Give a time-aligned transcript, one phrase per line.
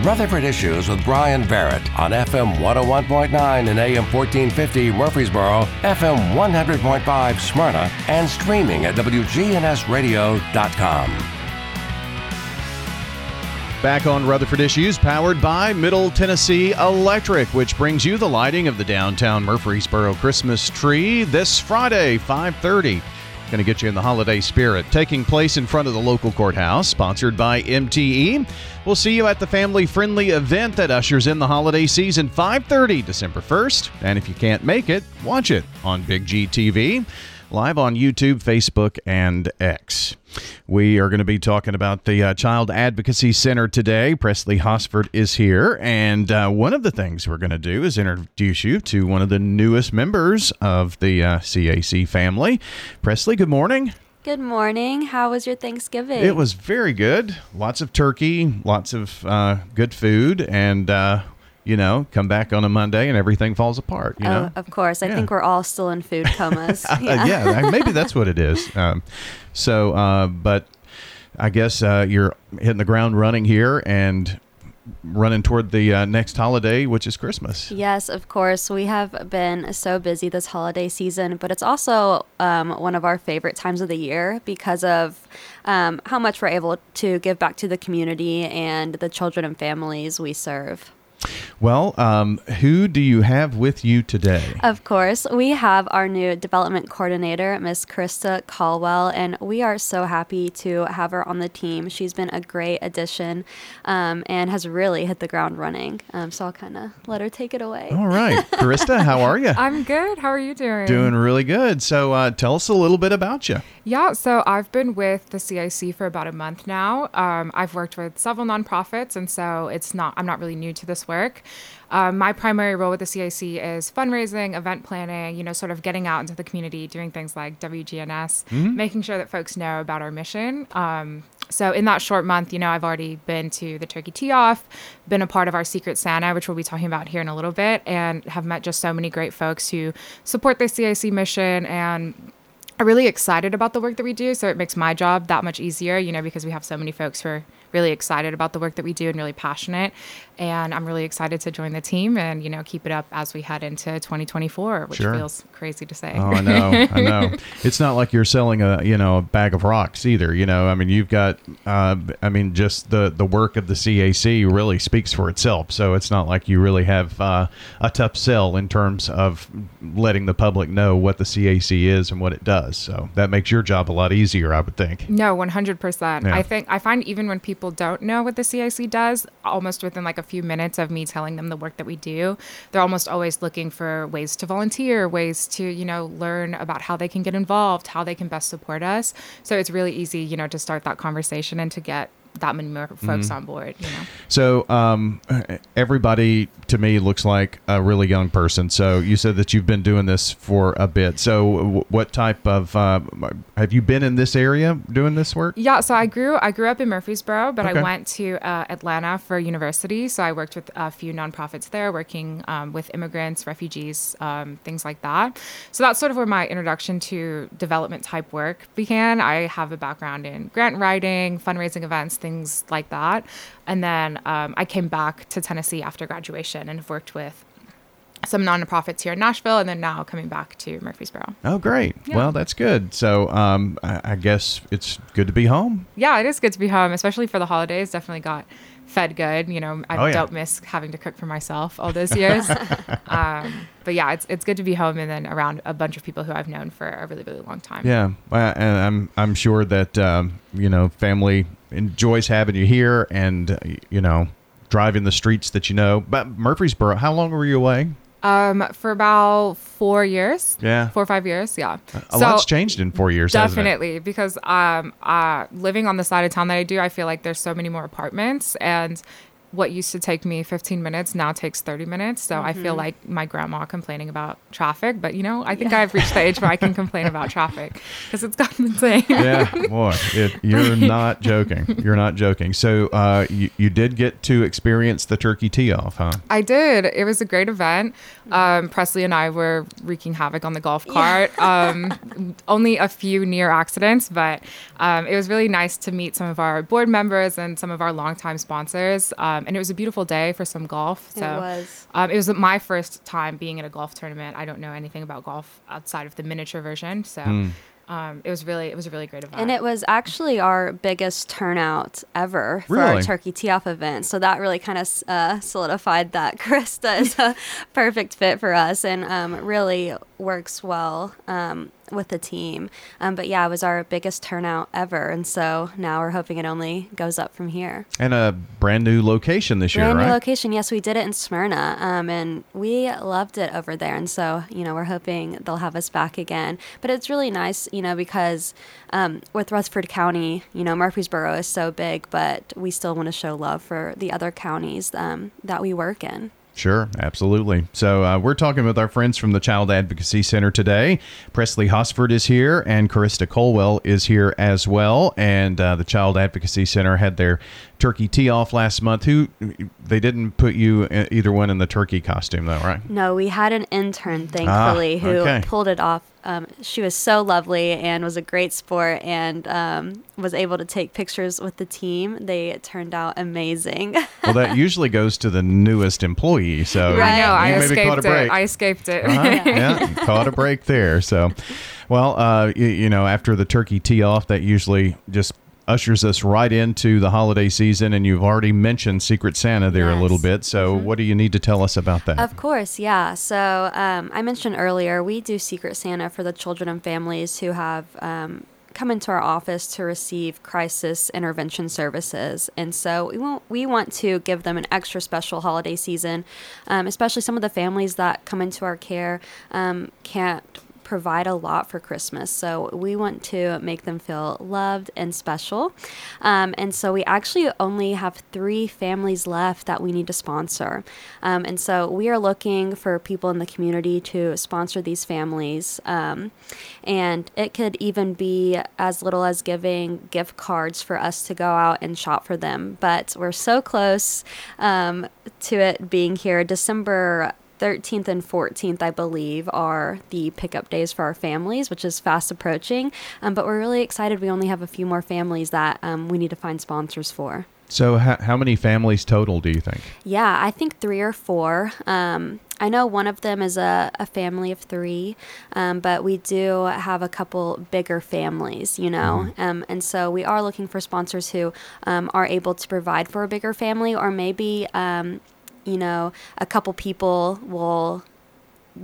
[0.00, 7.90] Rutherford Issues with Bryan Barrett on FM 101.9 and AM 1450 Murfreesboro, FM 100.5 Smyrna,
[8.08, 11.10] and streaming at WGNSradio.com.
[13.82, 18.78] Back on Rutherford Issues, powered by Middle Tennessee Electric, which brings you the lighting of
[18.78, 23.02] the downtown Murfreesboro Christmas tree this Friday, 530.
[23.52, 24.86] Going to get you in the holiday spirit.
[24.90, 28.48] Taking place in front of the local courthouse, sponsored by MTE.
[28.86, 33.42] We'll see you at the family-friendly event that ushers in the holiday season, 5:30, December
[33.42, 33.90] 1st.
[34.00, 37.04] And if you can't make it, watch it on Big G TV,
[37.52, 40.16] live on YouTube, Facebook, and X.
[40.66, 44.14] We are going to be talking about the uh, Child Advocacy Center today.
[44.14, 47.98] Presley Hosford is here, and uh, one of the things we're going to do is
[47.98, 52.58] introduce you to one of the newest members of the uh, CAC family.
[53.02, 53.92] Presley, good morning.
[54.24, 55.02] Good morning.
[55.02, 56.22] How was your Thanksgiving?
[56.22, 57.36] It was very good.
[57.54, 61.22] Lots of turkey, lots of uh, good food, and uh,
[61.64, 64.16] you know, come back on a Monday and everything falls apart.
[64.18, 65.02] You know, oh, of course.
[65.02, 65.14] I Yeah.
[65.16, 66.84] think we're all still in food comas.
[66.90, 68.68] Uh, yeah, maybe that's what it is.
[68.76, 69.02] Um,
[69.52, 70.66] so, uh, but
[71.38, 74.40] I guess uh, you're hitting the ground running here and
[75.04, 77.70] running toward the uh, next holiday, which is Christmas.
[77.70, 78.68] Yes, of course.
[78.68, 83.18] We have been so busy this holiday season, but it's also um, one of our
[83.18, 85.28] favorite times of the year because of
[85.64, 89.56] um, how much we're able to give back to the community and the children and
[89.56, 90.90] families we serve.
[91.60, 94.54] Well, um, who do you have with you today?
[94.62, 100.04] Of course, we have our new development coordinator, Miss Karista Colwell, and we are so
[100.04, 101.88] happy to have her on the team.
[101.88, 103.44] She's been a great addition
[103.84, 106.00] um, and has really hit the ground running.
[106.12, 107.90] Um, so I'll kind of let her take it away.
[107.92, 109.50] All right, Karista, how are you?
[109.56, 110.18] I'm good.
[110.18, 110.86] How are you doing?
[110.86, 111.82] Doing really good.
[111.82, 113.62] So, uh, tell us a little bit about you.
[113.84, 117.08] Yeah, so I've been with the CAC for about a month now.
[117.14, 120.86] Um, I've worked with several nonprofits, and so it's not I'm not really new to
[120.86, 121.42] this work.
[121.90, 125.82] Um, my primary role with the CAC is fundraising, event planning, you know, sort of
[125.82, 130.00] getting out into the community, doing things like WGNS, making sure that folks know about
[130.00, 130.66] our mission.
[130.72, 134.30] Um, so in that short month, you know, I've already been to the Turkey Tee
[134.30, 134.64] Off,
[135.06, 137.36] been a part of our Secret Santa, which we'll be talking about here in a
[137.36, 139.92] little bit, and have met just so many great folks who
[140.24, 142.14] support the CAC mission and
[142.78, 144.34] are really excited about the work that we do.
[144.34, 146.90] So it makes my job that much easier, you know, because we have so many
[146.90, 149.92] folks who are really excited about the work that we do and really passionate.
[150.38, 153.34] And I'm really excited to join the team and, you know, keep it up as
[153.34, 155.14] we head into 2024, which Sure.
[155.14, 156.14] feels crazy to say.
[156.16, 157.30] Oh, I know, I know.
[157.64, 160.34] It's not like you're selling a you know a bag of rocks either.
[160.34, 163.74] You know, I mean, you've got, uh, I mean, just the the work of the
[163.74, 165.70] CAC really speaks for itself.
[165.70, 167.46] So it's not like you really have uh,
[167.80, 169.48] a tough sell in terms of
[169.94, 172.76] letting the public know what the CAC is and what it does.
[172.76, 175.08] So that makes your job a lot easier, I would think.
[175.08, 176.24] No, 100%.
[176.24, 176.34] Yeah.
[176.34, 180.04] I think I find even when people don't know what the CAC does, almost within
[180.04, 182.36] like a few minutes of me telling them the work that we do,
[182.70, 186.96] they're almost always looking for ways to volunteer, ways to, you know, learn about how
[186.96, 189.14] they can get involved, how they can best support us.
[189.42, 192.68] So it's really easy, you know, to start that conversation and to get that many
[192.68, 193.32] more folks Mm-hmm.
[193.32, 194.02] on board, you know.
[194.28, 195.20] So um,
[195.76, 198.70] everybody to me looks like a really young person.
[198.70, 201.18] So you said that you've been doing this for a bit.
[201.18, 203.00] So w- what type of uh,
[203.56, 205.54] have you been in this area doing this work?
[205.56, 207.78] Yeah, so I grew I grew up in Murfreesboro, but Okay.
[207.78, 210.08] I went to uh, Atlanta for university.
[210.08, 214.84] So I worked with a few nonprofits there, working um, with immigrants, refugees, um, things
[214.84, 215.38] like that.
[215.72, 219.20] So that's sort of where my introduction to development type work began.
[219.20, 223.26] I have a background in grant writing, fundraising events, things like that.
[223.66, 227.44] And then um, I came back to Tennessee after graduation and have worked with
[228.24, 231.34] some nonprofits here in Nashville, and then now coming back to Murfreesboro.
[231.44, 231.96] Oh, great.
[232.06, 232.16] Yeah.
[232.16, 232.94] Well, that's good.
[232.94, 235.86] So um, I, I guess it's good to be home.
[235.96, 237.90] yeah, it is good to be home, especially for the holidays.
[237.90, 238.44] Definitely got
[238.86, 239.48] fed good.
[239.48, 240.12] You know, I Oh, yeah.
[240.12, 242.48] don't miss having to cook for myself all those years.
[243.08, 246.04] um, but yeah, it's it's good to be home and then around a bunch of
[246.04, 247.84] people who I've known for a really really long time.
[247.84, 253.80] Yeah, and I'm I'm sure that um, you know family enjoys having you here, and
[253.90, 254.28] you know
[254.68, 256.00] driving the streets that you know.
[256.08, 257.88] But Murfreesboro, how long were you away?
[258.22, 260.56] Um, for about four years.
[260.60, 260.90] Yeah.
[260.90, 261.58] Four or five years.
[261.58, 261.78] Yeah.
[262.10, 263.32] A lot's changed in four years.
[263.32, 267.06] Definitely, because um, uh, living on the side of town that I do, I feel
[267.06, 269.02] like there's so many more apartments, and
[269.52, 272.22] what used to take me 15 minutes now takes 30 minutes.
[272.22, 275.92] So I feel like my grandma complaining about traffic, but you know, I think I've
[275.94, 279.04] reached the age where I can complain about traffic because it's gotten insane.
[279.08, 281.66] yeah, boy, it, you're not joking.
[281.82, 282.54] You're not joking.
[282.54, 286.12] So uh, you, you did get to experience the turkey tee off, huh?
[286.30, 286.86] I did.
[286.86, 287.94] It was a great event.
[288.30, 291.30] Um, Presley and I were wreaking havoc on the golf cart.
[291.42, 294.42] Um, only a few near accidents, but
[294.80, 297.80] um, it was really nice to meet some of our board members and some of
[297.80, 299.12] our longtime sponsors.
[299.18, 301.10] Um, Um, and it was a beautiful day for some golf.
[301.14, 301.86] So It was.
[301.94, 304.36] Um, it was my first time being at a golf tournament.
[304.36, 307.48] I don't know anything about golf outside of the miniature version, so Hmm.
[307.88, 309.40] um, it was really it was a really great event.
[309.40, 314.06] And it was actually our biggest turnout ever for our turkey tee off event.
[314.06, 317.34] So that really kind of uh, solidified that Karista is a
[317.72, 322.70] perfect fit for us and um, really works well um, with the team.
[323.00, 325.08] Um, but yeah, it was our biggest turnout ever.
[325.08, 327.86] And so now we're hoping it only goes up from here.
[327.98, 330.52] And a brand new location this year, Brand new location.
[330.52, 333.94] Yes, we did it in Smyrna, um, and we loved it over there.
[333.94, 336.58] And so, you know, we're hoping they'll have us back again.
[336.80, 338.54] But it's really nice, you know, because
[338.92, 343.12] um, with Rutherford County, you know, Murfreesboro is so big, but we still want to
[343.12, 346.30] show love for the other counties um, that we work in.
[346.54, 347.66] Sure, absolutely.
[347.72, 350.98] So uh, we're talking with our friends from the Child Advocacy Center today.
[351.32, 355.14] Presley Hosford is here, and Karista Colwell is here as well.
[355.16, 357.40] And uh, the Child Advocacy Center had their
[357.78, 359.04] turkey tee off last month.
[359.04, 359.28] Who
[359.82, 362.88] they didn't put you either one in the turkey costume though, right?
[362.88, 365.42] No, we had an intern, thankfully, who okay.
[365.44, 366.02] pulled it off.
[366.24, 370.64] Um, she was so lovely and was a great sport and um, was able to
[370.64, 372.18] take pictures with the team.
[372.20, 373.96] They turned out amazing.
[374.24, 376.62] Well, that usually goes to the newest employee.
[376.62, 377.14] So Right.
[377.14, 378.26] I know you I maybe caught a escaped break.
[378.26, 378.32] it.
[378.32, 379.04] I escaped it.
[379.04, 379.22] Uh-huh.
[379.46, 381.00] yeah, caught a break there.
[381.00, 381.32] So,
[381.88, 385.32] well, uh, you, you know, after the turkey tee off, that usually just
[385.68, 387.92] ushers us right into the holiday season.
[387.92, 390.24] And you've already mentioned Secret Santa there a little Yes.
[390.24, 390.34] Mm-hmm.
[390.36, 390.44] bit.
[390.44, 392.18] So, what do you need to tell us about that?
[392.18, 393.14] Of course, yeah.
[393.14, 397.52] So um, I mentioned earlier, we do Secret Santa for the children and families who
[397.52, 402.48] have um, come into our office to receive crisis intervention services.
[402.56, 406.24] And so we want, we want to give them an extra special holiday season,
[406.68, 409.20] um, especially some of the families that come into our care
[409.50, 410.42] um, can't
[410.84, 412.30] provide a lot for Christmas.
[412.30, 415.72] So we want to make them feel loved and special.
[416.20, 420.84] Um, and so we actually only have three families left that we need to sponsor.
[421.22, 425.80] Um, and so we are looking for people in the community to sponsor these families.
[425.84, 426.30] Um,
[426.84, 431.50] and it could even be as little as giving gift cards for us to go
[431.50, 432.78] out and shop for them.
[432.80, 434.24] But we're so close
[434.58, 435.06] um,
[435.40, 436.44] to it being here.
[436.44, 442.00] December 13th and 14th, I believe, are the pickup days for our families, which is
[442.00, 442.90] fast approaching.
[443.22, 444.18] Um, but we're really excited.
[444.18, 447.46] We only have a few more families that um, we need to find sponsors for.
[447.68, 449.80] so, how, how many families total do you think?
[450.04, 451.72] Yeah, I think three or four.
[451.86, 455.16] Um, I know one of them is a, a family of three,
[455.52, 459.32] um, but we do have a couple bigger families, you know.
[459.38, 461.52] Um, and so we are looking for sponsors who
[461.84, 465.20] um, are able to provide for a bigger family, or maybe, um,
[465.64, 468.02] you know, a couple people will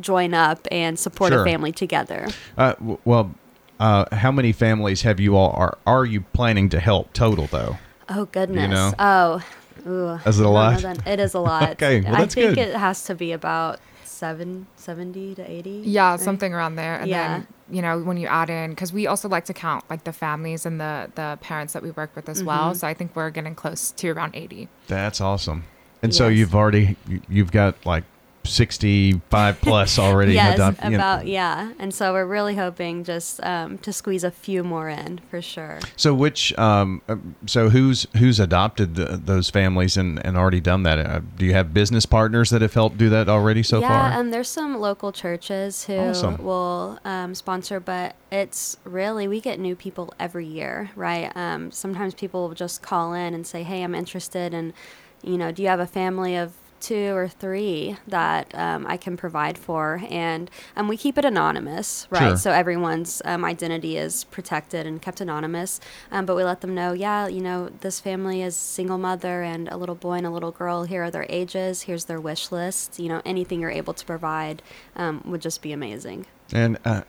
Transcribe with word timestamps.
join 0.00 0.34
up 0.34 0.66
and 0.70 0.98
support 0.98 1.32
Sure. 1.32 1.42
a 1.42 1.44
family 1.44 1.72
together. 1.72 2.28
Uh, 2.56 2.74
w- 2.74 2.98
well, 3.04 3.34
uh, 3.80 4.04
how 4.14 4.30
many 4.32 4.52
families 4.52 5.02
have 5.02 5.18
you 5.20 5.36
all 5.36 5.52
are 5.52 5.78
are 5.86 6.04
you 6.04 6.20
planning 6.20 6.68
to 6.70 6.80
help 6.80 7.12
total 7.12 7.46
though? 7.46 7.78
Oh, 8.08 8.24
goodness. 8.26 8.62
You 8.62 8.68
know? 8.68 8.92
Oh, 8.98 9.42
ooh. 9.86 10.28
Is 10.28 10.40
it 10.40 10.46
a 10.46 10.48
I 10.48 10.52
lot? 10.52 10.82
then. 10.82 10.96
It 11.06 11.20
is 11.20 11.34
a 11.34 11.40
lot. 11.40 11.70
Okay, 11.72 12.00
well, 12.00 12.14
I 12.14 12.20
that's 12.20 12.34
think 12.34 12.54
good. 12.56 12.68
it 12.68 12.74
has 12.76 13.04
to 13.04 13.14
be 13.14 13.32
about 13.32 13.80
seven, 14.04 14.66
70 14.76 15.36
to 15.36 15.48
80. 15.50 15.70
Yeah, 15.84 16.10
right? 16.12 16.20
something 16.20 16.52
around 16.52 16.74
there. 16.76 16.96
And 16.96 17.08
Yeah. 17.08 17.28
then, 17.28 17.46
you 17.70 17.82
know, 17.82 17.98
when 18.00 18.16
you 18.16 18.26
add 18.26 18.50
in, 18.50 18.70
because 18.70 18.92
we 18.92 19.06
also 19.06 19.28
like 19.28 19.44
to 19.44 19.54
count 19.54 19.84
like 19.88 20.04
the 20.04 20.12
families 20.12 20.66
and 20.66 20.80
the 20.80 21.10
the 21.14 21.38
parents 21.40 21.72
that 21.74 21.82
we 21.82 21.90
work 21.92 22.14
with 22.16 22.28
as 22.28 22.38
Mm-hmm. 22.38 22.46
well. 22.48 22.74
So 22.74 22.86
I 22.88 22.94
think 22.94 23.14
we're 23.14 23.30
getting 23.30 23.54
close 23.54 23.90
to 23.92 24.08
around 24.10 24.34
80. 24.34 24.68
That's 24.88 25.20
awesome. 25.20 25.64
And 26.02 26.14
so 26.14 26.28
you've 26.28 26.54
already 26.54 26.96
you- 27.08 27.22
you've 27.28 27.52
got 27.52 27.84
like 27.86 28.04
sixty 28.44 29.12
five 29.30 29.60
plus 29.60 29.98
already. 29.98 30.32
Yes, 30.38 30.54
adopt- 30.54 30.82
you 30.84 30.90
know. 30.90 30.96
about 30.96 31.26
yeah, 31.26 31.72
and 31.78 31.92
so 31.92 32.12
we're 32.14 32.24
really 32.24 32.54
hoping 32.56 33.04
just 33.04 33.42
um, 33.44 33.76
to 33.78 33.92
squeeze 33.92 34.24
a 34.24 34.30
few 34.30 34.64
more 34.64 34.88
in 34.88 35.20
for 35.30 35.42
sure. 35.42 35.80
So 35.96 36.14
which 36.14 36.56
um 36.58 37.02
uh, 37.08 37.16
so 37.46 37.68
who's 37.68 38.06
who's 38.16 38.40
adopted 38.40 38.96
th 38.96 39.08
those 39.26 39.50
families 39.50 39.96
and 39.98 40.24
and 40.24 40.36
already 40.38 40.60
done 40.60 40.82
that? 40.84 40.98
Uh, 40.98 41.20
do 41.36 41.44
you 41.44 41.52
have 41.52 41.74
business 41.74 42.06
partners 42.06 42.48
that 42.50 42.62
have 42.62 42.72
helped 42.74 42.96
do 42.96 43.10
that 43.10 43.28
already 43.28 43.62
so 43.62 43.80
yeah, 43.80 43.88
far? 43.88 44.08
Yeah, 44.10 44.18
and 44.20 44.32
there's 44.32 44.48
some 44.48 44.78
local 44.80 45.12
churches 45.12 45.84
who 45.84 45.96
Awesome. 45.98 46.36
will 46.42 46.98
um, 47.04 47.34
sponsor, 47.34 47.80
but 47.80 48.14
it's 48.32 48.78
really 48.84 49.28
we 49.28 49.40
get 49.40 49.58
new 49.60 49.76
people 49.76 50.14
every 50.18 50.46
year, 50.46 50.90
right? 50.96 51.30
Um, 51.36 51.70
sometimes 51.70 52.14
people 52.14 52.48
will 52.48 52.54
just 52.54 52.80
call 52.82 53.12
in 53.12 53.34
and 53.34 53.46
say, 53.46 53.62
"Hey, 53.62 53.82
I'm 53.82 53.94
interested," 53.94 54.54
and 54.54 54.72
you 55.22 55.38
know, 55.38 55.52
do 55.52 55.62
you 55.62 55.68
have 55.68 55.80
a 55.80 55.86
family 55.86 56.36
of 56.36 56.52
two 56.80 57.12
or 57.16 57.26
three 57.26 57.96
that 58.06 58.54
um, 58.54 58.86
I 58.86 58.96
can 58.96 59.16
provide 59.16 59.58
for? 59.58 60.00
And 60.08 60.50
um, 60.76 60.88
we 60.88 60.96
keep 60.96 61.18
it 61.18 61.24
anonymous, 61.24 62.06
right? 62.10 62.28
Sure. 62.28 62.36
So 62.36 62.50
everyone's 62.52 63.20
um, 63.24 63.44
identity 63.44 63.96
is 63.96 64.24
protected 64.24 64.86
and 64.86 65.02
kept 65.02 65.20
anonymous. 65.20 65.80
Um, 66.10 66.24
but 66.24 66.36
we 66.36 66.44
let 66.44 66.60
them 66.60 66.74
know, 66.74 66.92
yeah, 66.92 67.26
you 67.26 67.40
know, 67.40 67.70
this 67.80 68.00
family 68.00 68.42
is 68.42 68.56
single 68.56 68.98
mother 68.98 69.42
and 69.42 69.68
a 69.68 69.76
little 69.76 69.94
boy 69.96 70.14
and 70.14 70.26
a 70.26 70.30
little 70.30 70.52
girl. 70.52 70.84
Here 70.84 71.04
are 71.04 71.10
their 71.10 71.26
ages. 71.28 71.82
Here's 71.82 72.04
their 72.04 72.20
wish 72.20 72.52
list. 72.52 72.98
You 72.98 73.08
know, 73.08 73.22
anything 73.24 73.60
you're 73.60 73.70
able 73.70 73.94
to 73.94 74.06
provide 74.06 74.62
um, 74.96 75.22
would 75.24 75.42
just 75.42 75.62
be 75.62 75.72
amazing. 75.72 76.26
And 76.52 76.78
uh, 76.84 77.02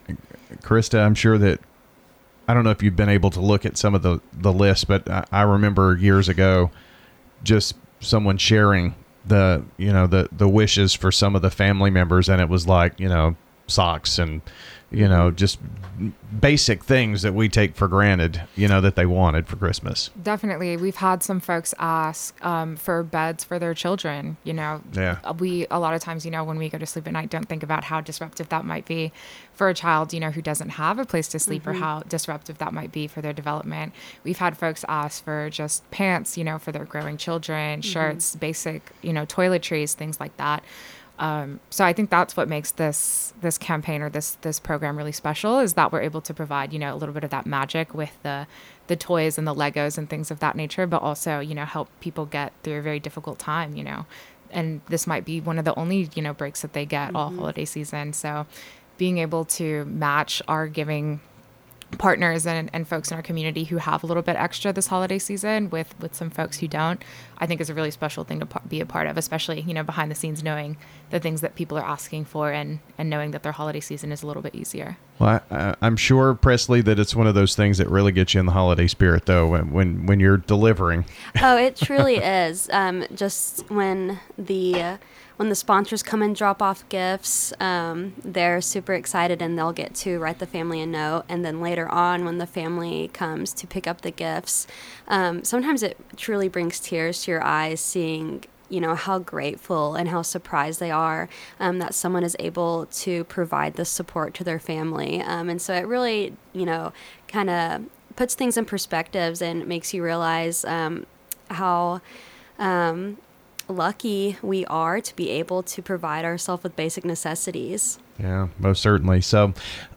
Krista, 0.61 1.05
I'm 1.05 1.15
sure 1.15 1.37
that 1.37 1.59
I 2.47 2.53
don't 2.55 2.63
know 2.63 2.71
if 2.71 2.81
you've 2.81 2.95
been 2.95 3.09
able 3.09 3.29
to 3.29 3.39
look 3.39 3.65
at 3.65 3.77
some 3.77 3.93
of 3.93 4.01
the 4.01 4.19
the 4.33 4.51
lists, 4.51 4.83
but 4.83 5.07
I, 5.07 5.23
I 5.31 5.41
remember 5.43 5.95
years 5.95 6.27
ago 6.27 6.71
just 7.43 7.75
someone 7.99 8.37
sharing 8.37 8.95
the 9.25 9.63
you 9.77 9.91
know 9.91 10.07
the 10.07 10.29
the 10.31 10.47
wishes 10.47 10.93
for 10.93 11.11
some 11.11 11.35
of 11.35 11.41
the 11.41 11.51
family 11.51 11.89
members, 11.89 12.29
and 12.29 12.41
it 12.41 12.49
was 12.49 12.67
like 12.67 12.99
you 12.99 13.09
know 13.09 13.35
socks 13.69 14.19
and 14.19 14.41
you 14.91 15.07
know 15.07 15.29
just 15.29 15.59
basic 16.39 16.83
things 16.83 17.21
that 17.21 17.33
we 17.33 17.49
take 17.49 17.75
for 17.75 17.88
granted, 17.88 18.41
you 18.55 18.67
know 18.67 18.81
that 18.81 18.95
they 18.95 19.05
wanted 19.05 19.47
for 19.47 19.55
Christmas. 19.55 20.09
Definitely. 20.21 20.77
We've 20.77 20.95
had 20.95 21.23
some 21.23 21.39
folks 21.39 21.73
ask 21.77 22.43
um, 22.43 22.75
for 22.75 23.03
beds 23.03 23.43
for 23.43 23.59
their 23.59 23.73
children. 23.73 24.38
You 24.43 24.53
know, 24.53 24.81
Yeah. 24.93 25.19
Uh, 25.23 25.33
we, 25.38 25.67
a 25.69 25.79
lot 25.79 25.93
of 25.93 26.01
times, 26.01 26.25
you 26.25 26.31
know, 26.31 26.43
when 26.43 26.57
we 26.57 26.69
go 26.69 26.77
to 26.77 26.85
sleep 26.85 27.07
at 27.07 27.13
night, 27.13 27.29
don't 27.29 27.47
think 27.47 27.63
about 27.63 27.83
how 27.85 28.01
disruptive 28.01 28.49
that 28.49 28.65
might 28.65 28.85
be 28.85 29.11
for 29.53 29.69
a 29.69 29.73
child, 29.73 30.13
you 30.13 30.19
know, 30.19 30.31
who 30.31 30.41
doesn't 30.41 30.69
have 30.69 30.99
a 30.99 31.05
place 31.05 31.27
to 31.27 31.39
sleep 31.39 31.67
or 31.67 31.73
how 31.73 31.99
disruptive 32.07 32.59
that 32.59 32.73
might 32.73 32.91
be 32.91 33.07
for 33.07 33.21
their 33.21 33.33
development. 33.33 33.93
We've 34.23 34.38
had 34.38 34.57
folks 34.57 34.85
ask 34.88 35.23
for 35.23 35.49
just 35.49 35.89
pants, 35.91 36.38
you 36.38 36.45
know, 36.45 36.57
for 36.57 36.71
their 36.71 36.85
growing 36.85 37.17
children, 37.17 37.81
shirts, 37.81 38.35
basic, 38.38 38.91
you 39.01 39.11
know, 39.11 39.25
toiletries, 39.25 39.93
things 39.93 40.19
like 40.19 40.35
that. 40.38 40.63
Um, 41.19 41.59
so 41.69 41.83
I 41.83 41.91
think 41.91 42.09
that's 42.09 42.38
what 42.38 42.47
makes 42.47 42.71
this 42.71 43.33
this 43.41 43.57
campaign 43.57 44.01
or 44.01 44.09
this 44.09 44.38
this 44.41 44.59
program 44.59 44.97
really 44.97 45.11
special 45.11 45.59
is 45.59 45.73
that 45.73 45.91
we're 45.91 46.01
able 46.01 46.21
to 46.21 46.33
provide 46.33 46.71
you 46.71 46.79
know 46.79 46.93
a 46.93 46.97
little 46.97 47.13
bit 47.13 47.25
of 47.25 47.29
that 47.29 47.45
magic 47.45 47.93
with 47.93 48.17
the 48.23 48.47
the 48.88 48.95
toys 48.95 49.38
and 49.38 49.45
the 49.45 49.53
Legos 49.53 49.97
and 49.97 50.09
things 50.09 50.31
of 50.31 50.39
that 50.39 50.55
nature, 50.55 50.88
but 50.88 51.01
also 51.01 51.41
you 51.41 51.53
know 51.53 51.65
help 51.65 51.89
people 51.99 52.25
get 52.25 52.53
through 52.63 52.79
a 52.79 52.81
very 52.81 53.01
difficult 53.01 53.38
time. 53.38 53.75
You 53.75 53.83
know, 53.83 54.05
and 54.49 54.79
this 54.88 55.05
might 55.05 55.25
be 55.25 55.41
one 55.41 55.59
of 55.59 55.65
the 55.65 55.77
only 55.77 56.09
you 56.15 56.21
know 56.21 56.33
breaks 56.33 56.61
that 56.61 56.71
they 56.71 56.85
get 56.85 57.09
mm-hmm. 57.09 57.17
all 57.17 57.31
holiday 57.31 57.65
season. 57.65 58.13
So 58.13 58.45
being 58.97 59.17
able 59.17 59.45
to 59.45 59.85
match 59.85 60.41
our 60.47 60.67
giving 60.67 61.19
partners 61.98 62.46
and, 62.46 62.69
and 62.72 62.88
folks 62.88 63.12
in 63.12 63.17
our 63.17 63.24
community 63.24 63.63
who 63.63 63.77
have 63.77 64.03
a 64.03 64.05
little 64.05 64.24
bit 64.24 64.36
extra 64.36 64.72
this 64.72 64.88
holiday 64.88 65.17
season 65.17 65.69
with 65.69 65.98
with 66.00 66.13
some 66.13 66.29
folks 66.29 66.60
who 66.60 66.67
don't 66.67 67.03
i 67.39 67.48
think 67.48 67.60
is 67.60 67.69
a 67.69 67.74
really 67.74 67.91
special 67.91 68.24
thing 68.24 68.39
to 68.39 68.48
be 68.67 68.79
a 68.79 68.86
part 68.86 69.08
of 69.08 69.17
especially 69.17 69.62
you 69.62 69.74
know 69.74 69.84
behind 69.84 70.12
the 70.12 70.15
scenes 70.15 70.43
knowing 70.43 70.77
the 71.10 71.19
things 71.19 71.41
that 71.41 71.55
people 71.55 71.77
are 71.77 71.86
asking 71.86 72.24
for 72.24 72.51
and 72.51 72.79
and 72.98 73.10
knowing 73.10 73.31
that 73.31 73.43
their 73.43 73.51
holiday 73.51 73.79
season 73.79 74.12
is 74.12 74.22
a 74.22 74.27
little 74.27 74.43
bit 74.43 74.53
easier 74.53 74.98
well 75.19 75.41
I, 75.51 75.75
am 75.81 75.97
sure 75.97 76.33
presley 76.33 76.81
that 76.81 76.99
it's 76.99 77.15
one 77.15 77.27
of 77.27 77.35
those 77.35 77.55
things 77.55 77.77
that 77.77 77.89
really 77.89 78.11
gets 78.11 78.33
you 78.33 78.39
in 78.39 78.45
the 78.45 78.53
holiday 78.53 78.88
spirit 78.88 79.25
though 79.25 79.47
when 79.47 79.71
when, 79.71 80.05
when 80.05 80.19
you're 80.19 80.38
delivering 80.38 81.05
oh 81.41 81.57
it 81.57 81.75
truly 81.83 82.15
is 82.15 82.69
um, 82.71 83.05
just 83.13 83.69
when 83.69 84.19
the 84.38 84.81
uh, 84.81 84.97
when 85.39 85.47
the 85.47 85.55
sponsors 85.55 86.03
come 86.03 86.21
and 86.21 86.35
drop 86.35 86.61
off 86.61 86.88
gifts, 86.89 87.53
um, 87.61 88.13
they're 88.25 88.59
super 88.59 88.93
excited 88.93 89.41
and 89.41 89.57
they'll 89.57 89.71
get 89.71 89.95
to 89.95 90.19
write 90.19 90.39
the 90.39 90.45
family 90.45 90.81
a 90.81 90.85
note. 90.85 91.23
And 91.29 91.45
then 91.45 91.61
later 91.61 91.88
on, 91.88 92.25
when 92.25 92.39
the 92.39 92.45
family 92.45 93.09
comes 93.13 93.53
to 93.53 93.65
pick 93.65 93.88
up 93.88 94.01
the 94.01 94.11
gifts, 94.11 94.67
um, 95.07 95.45
sometimes 95.45 95.81
it 95.81 95.95
truly 96.17 96.49
brings 96.49 96.81
tears 96.81 97.23
to 97.23 97.31
your 97.31 97.41
eyes 97.41 97.79
seeing 97.79 98.43
you 98.69 98.79
know 98.79 98.95
how 98.95 99.19
grateful 99.19 99.95
and 99.95 100.09
how 100.09 100.21
surprised 100.21 100.79
they 100.79 100.91
are 100.91 101.27
um, 101.59 101.79
that 101.79 101.93
someone 101.93 102.23
is 102.23 102.35
able 102.39 102.85
to 102.88 103.23
provide 103.25 103.75
this 103.75 103.89
support 103.89 104.33
to 104.33 104.43
their 104.43 104.59
family 104.59 105.21
um, 105.21 105.49
and 105.49 105.61
so 105.61 105.73
it 105.73 105.88
really 105.88 106.33
you 106.53 106.65
know 106.65 106.93
kind 107.27 107.49
of 107.49 107.83
puts 108.15 108.35
things 108.35 108.57
in 108.57 108.65
perspectives 108.65 109.41
and 109.41 109.65
makes 109.65 109.93
you 109.93 110.03
realize 110.03 110.65
um, 110.65 111.05
how 111.49 112.01
um, 112.57 113.17
lucky 113.69 114.38
we 114.41 114.65
are 114.65 114.99
to 114.99 115.15
be 115.15 115.29
able 115.29 115.63
to 115.63 115.81
provide 115.81 116.25
ourselves 116.25 116.63
with 116.63 116.75
basic 116.75 117.05
necessities. 117.05 117.99
Yeah, 118.19 118.49
most 118.59 118.81
certainly. 118.81 119.21
So, 119.21 119.53